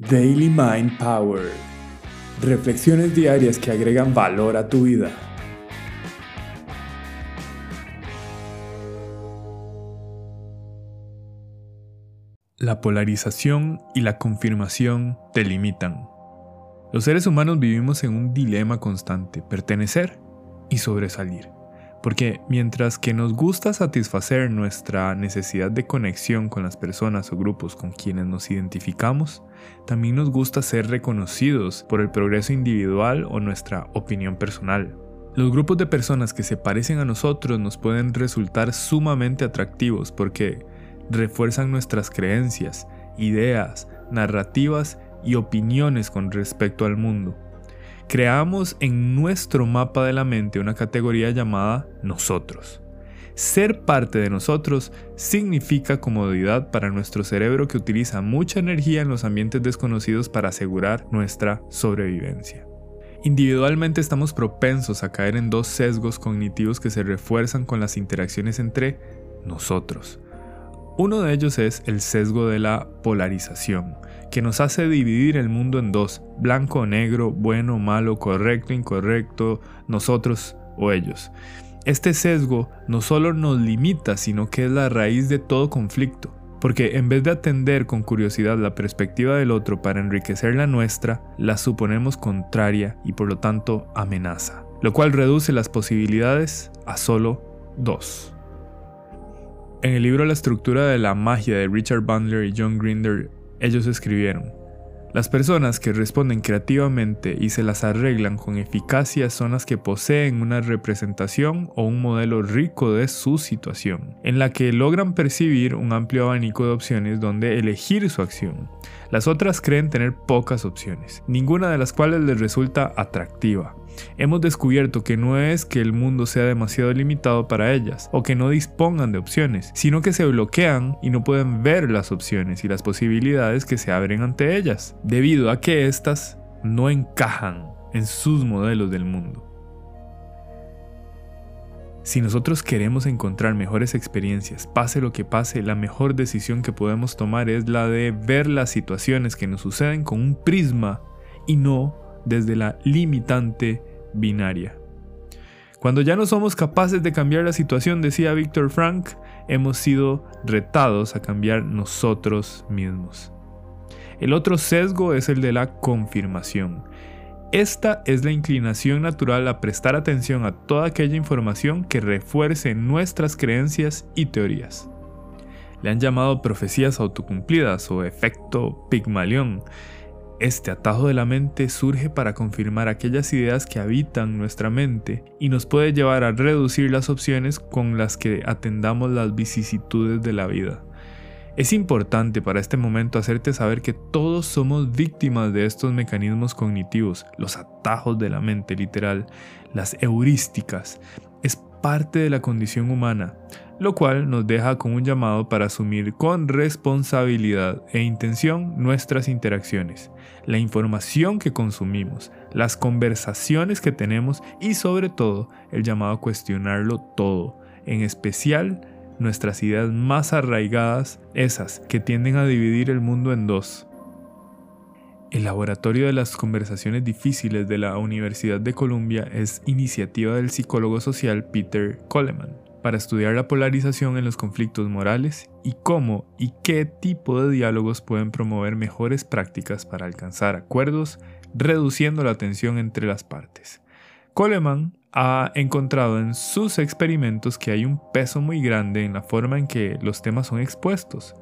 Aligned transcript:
Daily 0.00 0.48
Mind 0.48 0.96
Power. 0.96 1.50
Reflexiones 2.40 3.16
diarias 3.16 3.58
que 3.58 3.72
agregan 3.72 4.14
valor 4.14 4.56
a 4.56 4.68
tu 4.68 4.84
vida. 4.84 5.10
La 12.58 12.80
polarización 12.80 13.80
y 13.92 14.02
la 14.02 14.18
confirmación 14.18 15.18
te 15.34 15.42
limitan. 15.42 16.08
Los 16.92 17.02
seres 17.02 17.26
humanos 17.26 17.58
vivimos 17.58 18.04
en 18.04 18.14
un 18.14 18.32
dilema 18.32 18.78
constante, 18.78 19.42
pertenecer 19.42 20.20
y 20.70 20.78
sobresalir. 20.78 21.57
Porque 22.02 22.40
mientras 22.48 22.98
que 22.98 23.12
nos 23.12 23.32
gusta 23.32 23.72
satisfacer 23.72 24.50
nuestra 24.50 25.14
necesidad 25.14 25.70
de 25.70 25.86
conexión 25.86 26.48
con 26.48 26.62
las 26.62 26.76
personas 26.76 27.32
o 27.32 27.36
grupos 27.36 27.74
con 27.74 27.90
quienes 27.90 28.26
nos 28.26 28.50
identificamos, 28.50 29.42
también 29.86 30.14
nos 30.14 30.30
gusta 30.30 30.62
ser 30.62 30.88
reconocidos 30.88 31.84
por 31.88 32.00
el 32.00 32.10
progreso 32.10 32.52
individual 32.52 33.26
o 33.28 33.40
nuestra 33.40 33.88
opinión 33.94 34.36
personal. 34.36 34.96
Los 35.34 35.50
grupos 35.50 35.76
de 35.76 35.86
personas 35.86 36.32
que 36.32 36.42
se 36.44 36.56
parecen 36.56 36.98
a 36.98 37.04
nosotros 37.04 37.58
nos 37.58 37.76
pueden 37.76 38.14
resultar 38.14 38.72
sumamente 38.72 39.44
atractivos 39.44 40.12
porque 40.12 40.64
refuerzan 41.10 41.70
nuestras 41.70 42.10
creencias, 42.10 42.86
ideas, 43.16 43.88
narrativas 44.10 44.98
y 45.24 45.34
opiniones 45.34 46.10
con 46.10 46.30
respecto 46.30 46.84
al 46.84 46.96
mundo 46.96 47.36
creamos 48.08 48.76
en 48.80 49.14
nuestro 49.14 49.66
mapa 49.66 50.04
de 50.04 50.12
la 50.12 50.24
mente 50.24 50.58
una 50.58 50.74
categoría 50.74 51.30
llamada 51.30 51.86
nosotros. 52.02 52.80
Ser 53.34 53.82
parte 53.82 54.18
de 54.18 54.30
nosotros 54.30 54.90
significa 55.14 56.00
comodidad 56.00 56.72
para 56.72 56.90
nuestro 56.90 57.22
cerebro 57.22 57.68
que 57.68 57.76
utiliza 57.76 58.20
mucha 58.20 58.58
energía 58.58 59.02
en 59.02 59.08
los 59.08 59.22
ambientes 59.22 59.62
desconocidos 59.62 60.28
para 60.28 60.48
asegurar 60.48 61.06
nuestra 61.12 61.62
sobrevivencia. 61.68 62.66
Individualmente 63.22 64.00
estamos 64.00 64.32
propensos 64.32 65.04
a 65.04 65.12
caer 65.12 65.36
en 65.36 65.50
dos 65.50 65.68
sesgos 65.68 66.18
cognitivos 66.18 66.80
que 66.80 66.90
se 66.90 67.02
refuerzan 67.02 67.64
con 67.64 67.78
las 67.78 67.96
interacciones 67.96 68.58
entre 68.58 68.98
nosotros. 69.44 70.18
Uno 71.00 71.22
de 71.22 71.32
ellos 71.32 71.60
es 71.60 71.84
el 71.86 72.00
sesgo 72.00 72.48
de 72.48 72.58
la 72.58 72.88
polarización, 73.04 73.94
que 74.32 74.42
nos 74.42 74.60
hace 74.60 74.88
dividir 74.88 75.36
el 75.36 75.48
mundo 75.48 75.78
en 75.78 75.92
dos, 75.92 76.22
blanco 76.40 76.80
o 76.80 76.86
negro, 76.86 77.30
bueno, 77.30 77.78
malo, 77.78 78.18
correcto, 78.18 78.72
incorrecto, 78.72 79.60
nosotros 79.86 80.56
o 80.76 80.90
ellos. 80.90 81.30
Este 81.84 82.14
sesgo 82.14 82.68
no 82.88 83.00
solo 83.00 83.32
nos 83.32 83.60
limita, 83.60 84.16
sino 84.16 84.50
que 84.50 84.64
es 84.64 84.72
la 84.72 84.88
raíz 84.88 85.28
de 85.28 85.38
todo 85.38 85.70
conflicto, 85.70 86.34
porque 86.60 86.96
en 86.96 87.08
vez 87.08 87.22
de 87.22 87.30
atender 87.30 87.86
con 87.86 88.02
curiosidad 88.02 88.58
la 88.58 88.74
perspectiva 88.74 89.36
del 89.36 89.52
otro 89.52 89.80
para 89.80 90.00
enriquecer 90.00 90.56
la 90.56 90.66
nuestra, 90.66 91.22
la 91.38 91.58
suponemos 91.58 92.16
contraria 92.16 92.96
y 93.04 93.12
por 93.12 93.28
lo 93.28 93.38
tanto 93.38 93.86
amenaza, 93.94 94.64
lo 94.82 94.92
cual 94.92 95.12
reduce 95.12 95.52
las 95.52 95.68
posibilidades 95.68 96.72
a 96.86 96.96
solo 96.96 97.40
dos. 97.76 98.34
En 99.80 99.92
el 99.92 100.02
libro 100.02 100.24
La 100.24 100.32
estructura 100.32 100.88
de 100.88 100.98
la 100.98 101.14
magia 101.14 101.56
de 101.56 101.68
Richard 101.68 102.00
Bandler 102.00 102.46
y 102.46 102.54
John 102.56 102.78
Grinder, 102.78 103.30
ellos 103.60 103.86
escribieron, 103.86 104.52
las 105.14 105.28
personas 105.28 105.78
que 105.78 105.92
responden 105.92 106.40
creativamente 106.40 107.36
y 107.40 107.50
se 107.50 107.62
las 107.62 107.82
arreglan 107.84 108.36
con 108.36 108.58
eficacia 108.58 109.30
son 109.30 109.52
las 109.52 109.64
que 109.64 109.78
poseen 109.78 110.42
una 110.42 110.60
representación 110.60 111.70
o 111.76 111.84
un 111.84 112.02
modelo 112.02 112.42
rico 112.42 112.92
de 112.92 113.06
su 113.08 113.38
situación, 113.38 114.16
en 114.22 114.40
la 114.40 114.52
que 114.52 114.72
logran 114.72 115.14
percibir 115.14 115.76
un 115.76 115.92
amplio 115.92 116.24
abanico 116.24 116.66
de 116.66 116.72
opciones 116.72 117.20
donde 117.20 117.58
elegir 117.58 118.10
su 118.10 118.20
acción. 118.20 118.68
Las 119.10 119.28
otras 119.28 119.60
creen 119.60 119.90
tener 119.90 120.12
pocas 120.12 120.64
opciones, 120.64 121.22
ninguna 121.28 121.70
de 121.70 121.78
las 121.78 121.92
cuales 121.92 122.20
les 122.22 122.40
resulta 122.40 122.92
atractiva. 122.96 123.76
Hemos 124.16 124.40
descubierto 124.40 125.04
que 125.04 125.16
no 125.16 125.38
es 125.38 125.64
que 125.64 125.80
el 125.80 125.92
mundo 125.92 126.26
sea 126.26 126.44
demasiado 126.44 126.92
limitado 126.92 127.48
para 127.48 127.72
ellas 127.72 128.08
o 128.12 128.22
que 128.22 128.34
no 128.34 128.50
dispongan 128.50 129.12
de 129.12 129.18
opciones, 129.18 129.70
sino 129.74 130.02
que 130.02 130.12
se 130.12 130.26
bloquean 130.26 130.98
y 131.02 131.10
no 131.10 131.24
pueden 131.24 131.62
ver 131.62 131.90
las 131.90 132.12
opciones 132.12 132.64
y 132.64 132.68
las 132.68 132.82
posibilidades 132.82 133.64
que 133.64 133.78
se 133.78 133.92
abren 133.92 134.22
ante 134.22 134.56
ellas, 134.56 134.96
debido 135.02 135.50
a 135.50 135.60
que 135.60 135.86
éstas 135.86 136.38
no 136.62 136.90
encajan 136.90 137.66
en 137.92 138.06
sus 138.06 138.44
modelos 138.44 138.90
del 138.90 139.04
mundo. 139.04 139.44
Si 142.08 142.22
nosotros 142.22 142.62
queremos 142.62 143.04
encontrar 143.04 143.54
mejores 143.54 143.94
experiencias, 143.94 144.66
pase 144.66 145.02
lo 145.02 145.12
que 145.12 145.26
pase, 145.26 145.62
la 145.62 145.74
mejor 145.74 146.14
decisión 146.14 146.62
que 146.62 146.72
podemos 146.72 147.18
tomar 147.18 147.50
es 147.50 147.68
la 147.68 147.86
de 147.86 148.12
ver 148.12 148.46
las 148.46 148.70
situaciones 148.70 149.36
que 149.36 149.46
nos 149.46 149.60
suceden 149.60 150.04
con 150.04 150.22
un 150.22 150.34
prisma 150.34 151.02
y 151.46 151.56
no 151.56 151.94
desde 152.24 152.56
la 152.56 152.78
limitante 152.82 153.82
binaria. 154.12 154.76
Cuando 155.80 156.00
ya 156.00 156.16
no 156.16 156.26
somos 156.26 156.56
capaces 156.56 157.02
de 157.02 157.12
cambiar 157.12 157.44
la 157.44 157.52
situación, 157.52 158.02
decía 158.02 158.34
Víctor 158.34 158.70
Frank, 158.70 159.10
hemos 159.46 159.78
sido 159.78 160.24
retados 160.44 161.14
a 161.14 161.22
cambiar 161.22 161.64
nosotros 161.64 162.64
mismos. 162.68 163.32
El 164.18 164.32
otro 164.32 164.58
sesgo 164.58 165.14
es 165.14 165.28
el 165.28 165.40
de 165.40 165.52
la 165.52 165.78
confirmación. 165.78 166.82
Esta 167.52 168.02
es 168.04 168.24
la 168.24 168.32
inclinación 168.32 169.02
natural 169.02 169.46
a 169.46 169.60
prestar 169.60 169.94
atención 169.94 170.44
a 170.44 170.52
toda 170.52 170.86
aquella 170.86 171.16
información 171.16 171.84
que 171.84 172.00
refuerce 172.00 172.74
nuestras 172.74 173.36
creencias 173.36 174.06
y 174.16 174.26
teorías. 174.26 174.90
Le 175.82 175.90
han 175.90 176.00
llamado 176.00 176.42
profecías 176.42 176.98
autocumplidas 176.98 177.90
o 177.90 178.04
efecto 178.04 178.88
Pigmalión 178.90 179.62
este 180.40 180.70
atajo 180.70 181.08
de 181.08 181.14
la 181.14 181.24
mente 181.24 181.68
surge 181.68 182.10
para 182.10 182.34
confirmar 182.34 182.88
aquellas 182.88 183.32
ideas 183.32 183.66
que 183.66 183.80
habitan 183.80 184.38
nuestra 184.38 184.70
mente 184.70 185.24
y 185.40 185.48
nos 185.48 185.66
puede 185.66 185.92
llevar 185.92 186.22
a 186.24 186.32
reducir 186.32 186.90
las 186.90 187.10
opciones 187.10 187.58
con 187.58 187.98
las 187.98 188.16
que 188.16 188.42
atendamos 188.46 189.10
las 189.10 189.34
vicisitudes 189.34 190.22
de 190.22 190.32
la 190.32 190.46
vida. 190.46 190.82
Es 191.56 191.72
importante 191.72 192.40
para 192.40 192.60
este 192.60 192.76
momento 192.76 193.18
hacerte 193.18 193.52
saber 193.52 193.82
que 193.82 193.92
todos 193.92 194.46
somos 194.46 194.92
víctimas 194.92 195.52
de 195.52 195.66
estos 195.66 195.92
mecanismos 195.92 196.54
cognitivos, 196.54 197.26
los 197.36 197.56
atajos 197.56 198.16
de 198.16 198.28
la 198.28 198.40
mente 198.40 198.76
literal, 198.76 199.26
las 199.74 199.96
heurísticas. 200.00 201.00
Parte 201.82 202.18
de 202.18 202.30
la 202.30 202.40
condición 202.40 202.90
humana 202.90 203.34
lo 203.78 203.94
cual 203.94 204.28
nos 204.28 204.46
deja 204.46 204.76
con 204.76 204.92
un 204.92 205.04
llamado 205.04 205.48
para 205.48 205.66
asumir 205.66 206.14
con 206.14 206.48
responsabilidad 206.48 207.82
e 207.92 208.02
intención 208.02 208.74
nuestras 208.76 209.28
interacciones, 209.28 210.10
la 210.46 210.58
información 210.58 211.38
que 211.38 211.52
consumimos, 211.52 212.32
las 212.52 212.76
conversaciones 212.76 213.80
que 213.80 213.92
tenemos 213.92 214.42
y 214.60 214.74
sobre 214.74 215.08
todo 215.08 215.48
el 215.70 215.82
llamado 215.82 216.14
a 216.14 216.20
cuestionarlo 216.20 216.98
todo, 216.98 217.58
en 217.86 218.02
especial 218.02 218.80
nuestras 219.18 219.62
ideas 219.62 219.90
más 219.90 220.32
arraigadas, 220.32 221.20
esas 221.34 221.80
que 221.88 222.00
tienden 222.00 222.36
a 222.36 222.46
dividir 222.46 222.90
el 222.90 223.00
mundo 223.00 223.32
en 223.32 223.46
dos. 223.46 223.87
El 225.30 225.44
Laboratorio 225.44 226.06
de 226.06 226.14
las 226.14 226.38
Conversaciones 226.38 227.04
Difíciles 227.04 227.68
de 227.68 227.76
la 227.76 227.98
Universidad 227.98 228.60
de 228.60 228.72
Columbia 228.72 229.28
es 229.30 229.60
iniciativa 229.66 230.34
del 230.34 230.48
psicólogo 230.48 231.00
social 231.00 231.44
Peter 231.50 231.98
Coleman 232.08 232.56
para 232.82 232.96
estudiar 232.96 233.34
la 233.34 233.46
polarización 233.46 234.16
en 234.16 234.24
los 234.24 234.38
conflictos 234.38 234.88
morales 234.88 235.50
y 235.62 235.74
cómo 235.82 236.24
y 236.38 236.54
qué 236.64 236.86
tipo 236.86 237.42
de 237.42 237.50
diálogos 237.50 238.00
pueden 238.00 238.30
promover 238.30 238.74
mejores 238.74 239.24
prácticas 239.24 239.84
para 239.84 240.06
alcanzar 240.06 240.56
acuerdos, 240.56 241.18
reduciendo 241.54 242.24
la 242.24 242.36
tensión 242.36 242.78
entre 242.78 243.06
las 243.06 243.22
partes. 243.22 243.82
Coleman 244.32 244.96
ha 245.12 245.52
encontrado 245.54 246.18
en 246.20 246.32
sus 246.34 246.78
experimentos 246.78 247.58
que 247.58 247.72
hay 247.72 247.84
un 247.84 248.00
peso 248.14 248.40
muy 248.40 248.62
grande 248.62 249.04
en 249.04 249.12
la 249.12 249.22
forma 249.22 249.58
en 249.58 249.66
que 249.66 249.98
los 250.00 250.22
temas 250.22 250.46
son 250.46 250.60
expuestos, 250.60 251.34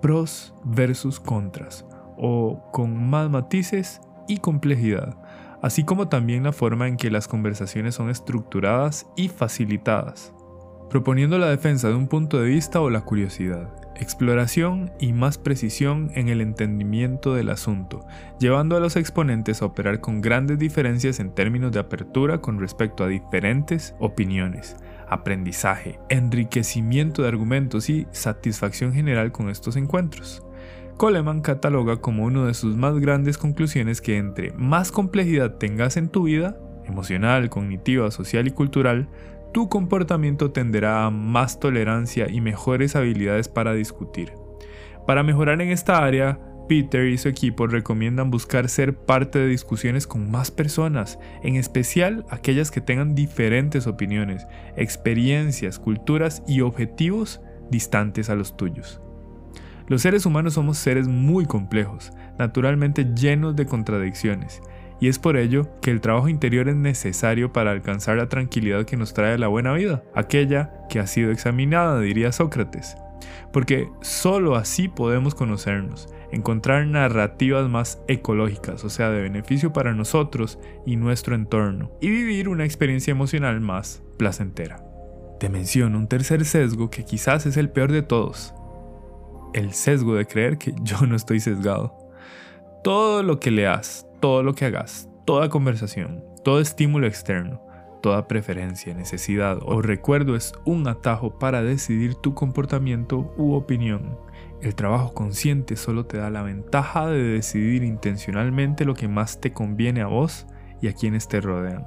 pros 0.00 0.54
versus 0.64 1.18
contras, 1.18 1.84
o 2.16 2.62
con 2.72 3.08
más 3.08 3.30
matices 3.30 4.00
y 4.28 4.38
complejidad, 4.38 5.16
así 5.62 5.84
como 5.84 6.08
también 6.08 6.44
la 6.44 6.52
forma 6.52 6.88
en 6.88 6.96
que 6.96 7.10
las 7.10 7.28
conversaciones 7.28 7.94
son 7.94 8.10
estructuradas 8.10 9.06
y 9.16 9.28
facilitadas 9.28 10.34
proponiendo 10.94 11.38
la 11.38 11.50
defensa 11.50 11.88
de 11.88 11.94
un 11.94 12.06
punto 12.06 12.40
de 12.40 12.48
vista 12.48 12.80
o 12.80 12.88
la 12.88 13.00
curiosidad, 13.00 13.68
exploración 13.96 14.92
y 15.00 15.12
más 15.12 15.38
precisión 15.38 16.12
en 16.14 16.28
el 16.28 16.40
entendimiento 16.40 17.34
del 17.34 17.50
asunto, 17.50 18.06
llevando 18.38 18.76
a 18.76 18.80
los 18.80 18.94
exponentes 18.94 19.60
a 19.60 19.66
operar 19.66 20.00
con 20.00 20.20
grandes 20.20 20.56
diferencias 20.56 21.18
en 21.18 21.34
términos 21.34 21.72
de 21.72 21.80
apertura 21.80 22.40
con 22.40 22.60
respecto 22.60 23.02
a 23.02 23.08
diferentes 23.08 23.96
opiniones, 23.98 24.76
aprendizaje, 25.08 25.98
enriquecimiento 26.10 27.22
de 27.22 27.28
argumentos 27.28 27.90
y 27.90 28.06
satisfacción 28.12 28.92
general 28.92 29.32
con 29.32 29.50
estos 29.50 29.74
encuentros. 29.74 30.44
Coleman 30.96 31.40
cataloga 31.40 31.96
como 31.96 32.24
una 32.24 32.46
de 32.46 32.54
sus 32.54 32.76
más 32.76 32.98
grandes 33.00 33.36
conclusiones 33.36 34.00
que 34.00 34.16
entre 34.16 34.52
más 34.52 34.92
complejidad 34.92 35.56
tengas 35.56 35.96
en 35.96 36.08
tu 36.08 36.24
vida, 36.24 36.56
emocional, 36.86 37.50
cognitiva, 37.50 38.10
social 38.10 38.46
y 38.46 38.52
cultural, 38.52 39.08
tu 39.52 39.68
comportamiento 39.68 40.52
tenderá 40.52 41.06
a 41.06 41.10
más 41.10 41.58
tolerancia 41.58 42.30
y 42.30 42.40
mejores 42.40 42.96
habilidades 42.96 43.48
para 43.48 43.74
discutir. 43.74 44.32
Para 45.06 45.22
mejorar 45.22 45.60
en 45.60 45.70
esta 45.70 46.04
área, 46.04 46.38
Peter 46.68 47.06
y 47.06 47.18
su 47.18 47.28
equipo 47.28 47.66
recomiendan 47.66 48.30
buscar 48.30 48.68
ser 48.68 48.96
parte 48.96 49.38
de 49.38 49.48
discusiones 49.48 50.06
con 50.06 50.30
más 50.30 50.50
personas, 50.50 51.18
en 51.42 51.56
especial 51.56 52.24
aquellas 52.30 52.70
que 52.70 52.80
tengan 52.80 53.14
diferentes 53.14 53.86
opiniones, 53.86 54.46
experiencias, 54.76 55.78
culturas 55.78 56.42
y 56.46 56.62
objetivos 56.62 57.40
distantes 57.70 58.30
a 58.30 58.34
los 58.34 58.56
tuyos. 58.56 59.03
Los 59.86 60.00
seres 60.00 60.24
humanos 60.24 60.54
somos 60.54 60.78
seres 60.78 61.08
muy 61.08 61.44
complejos, 61.44 62.12
naturalmente 62.38 63.04
llenos 63.14 63.54
de 63.54 63.66
contradicciones, 63.66 64.62
y 64.98 65.08
es 65.08 65.18
por 65.18 65.36
ello 65.36 65.68
que 65.82 65.90
el 65.90 66.00
trabajo 66.00 66.30
interior 66.30 66.70
es 66.70 66.76
necesario 66.76 67.52
para 67.52 67.70
alcanzar 67.70 68.16
la 68.16 68.30
tranquilidad 68.30 68.86
que 68.86 68.96
nos 68.96 69.12
trae 69.12 69.36
la 69.36 69.48
buena 69.48 69.74
vida, 69.74 70.02
aquella 70.14 70.72
que 70.88 71.00
ha 71.00 71.06
sido 71.06 71.30
examinada, 71.30 72.00
diría 72.00 72.32
Sócrates. 72.32 72.96
Porque 73.52 73.90
solo 74.00 74.56
así 74.56 74.88
podemos 74.88 75.34
conocernos, 75.34 76.08
encontrar 76.32 76.86
narrativas 76.86 77.68
más 77.68 78.00
ecológicas, 78.08 78.84
o 78.84 78.88
sea, 78.88 79.10
de 79.10 79.20
beneficio 79.20 79.74
para 79.74 79.92
nosotros 79.92 80.58
y 80.86 80.96
nuestro 80.96 81.34
entorno, 81.34 81.92
y 82.00 82.08
vivir 82.08 82.48
una 82.48 82.64
experiencia 82.64 83.12
emocional 83.12 83.60
más 83.60 84.02
placentera. 84.16 84.82
Te 85.38 85.50
menciono 85.50 85.98
un 85.98 86.08
tercer 86.08 86.46
sesgo 86.46 86.88
que 86.88 87.04
quizás 87.04 87.44
es 87.44 87.58
el 87.58 87.68
peor 87.68 87.92
de 87.92 88.02
todos, 88.02 88.54
el 89.54 89.72
sesgo 89.72 90.14
de 90.14 90.26
creer 90.26 90.58
que 90.58 90.74
yo 90.82 91.06
no 91.06 91.16
estoy 91.16 91.40
sesgado. 91.40 91.96
Todo 92.82 93.22
lo 93.22 93.40
que 93.40 93.50
leas, 93.50 94.06
todo 94.20 94.42
lo 94.42 94.54
que 94.54 94.66
hagas, 94.66 95.08
toda 95.24 95.48
conversación, 95.48 96.22
todo 96.44 96.60
estímulo 96.60 97.06
externo, 97.06 97.62
toda 98.02 98.28
preferencia, 98.28 98.92
necesidad 98.92 99.58
o 99.62 99.80
recuerdo 99.80 100.36
es 100.36 100.52
un 100.66 100.86
atajo 100.86 101.38
para 101.38 101.62
decidir 101.62 102.16
tu 102.16 102.34
comportamiento 102.34 103.32
u 103.38 103.54
opinión. 103.54 104.18
El 104.60 104.74
trabajo 104.74 105.14
consciente 105.14 105.76
solo 105.76 106.04
te 106.04 106.18
da 106.18 106.28
la 106.28 106.42
ventaja 106.42 107.06
de 107.06 107.22
decidir 107.22 107.82
intencionalmente 107.82 108.84
lo 108.84 108.94
que 108.94 109.08
más 109.08 109.40
te 109.40 109.52
conviene 109.52 110.02
a 110.02 110.06
vos 110.06 110.46
y 110.82 110.88
a 110.88 110.92
quienes 110.92 111.28
te 111.28 111.40
rodean. 111.40 111.86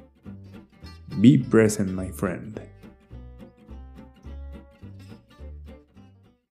Be 1.19 1.37
present, 1.37 1.91
my 1.91 2.09
friend. 2.09 2.70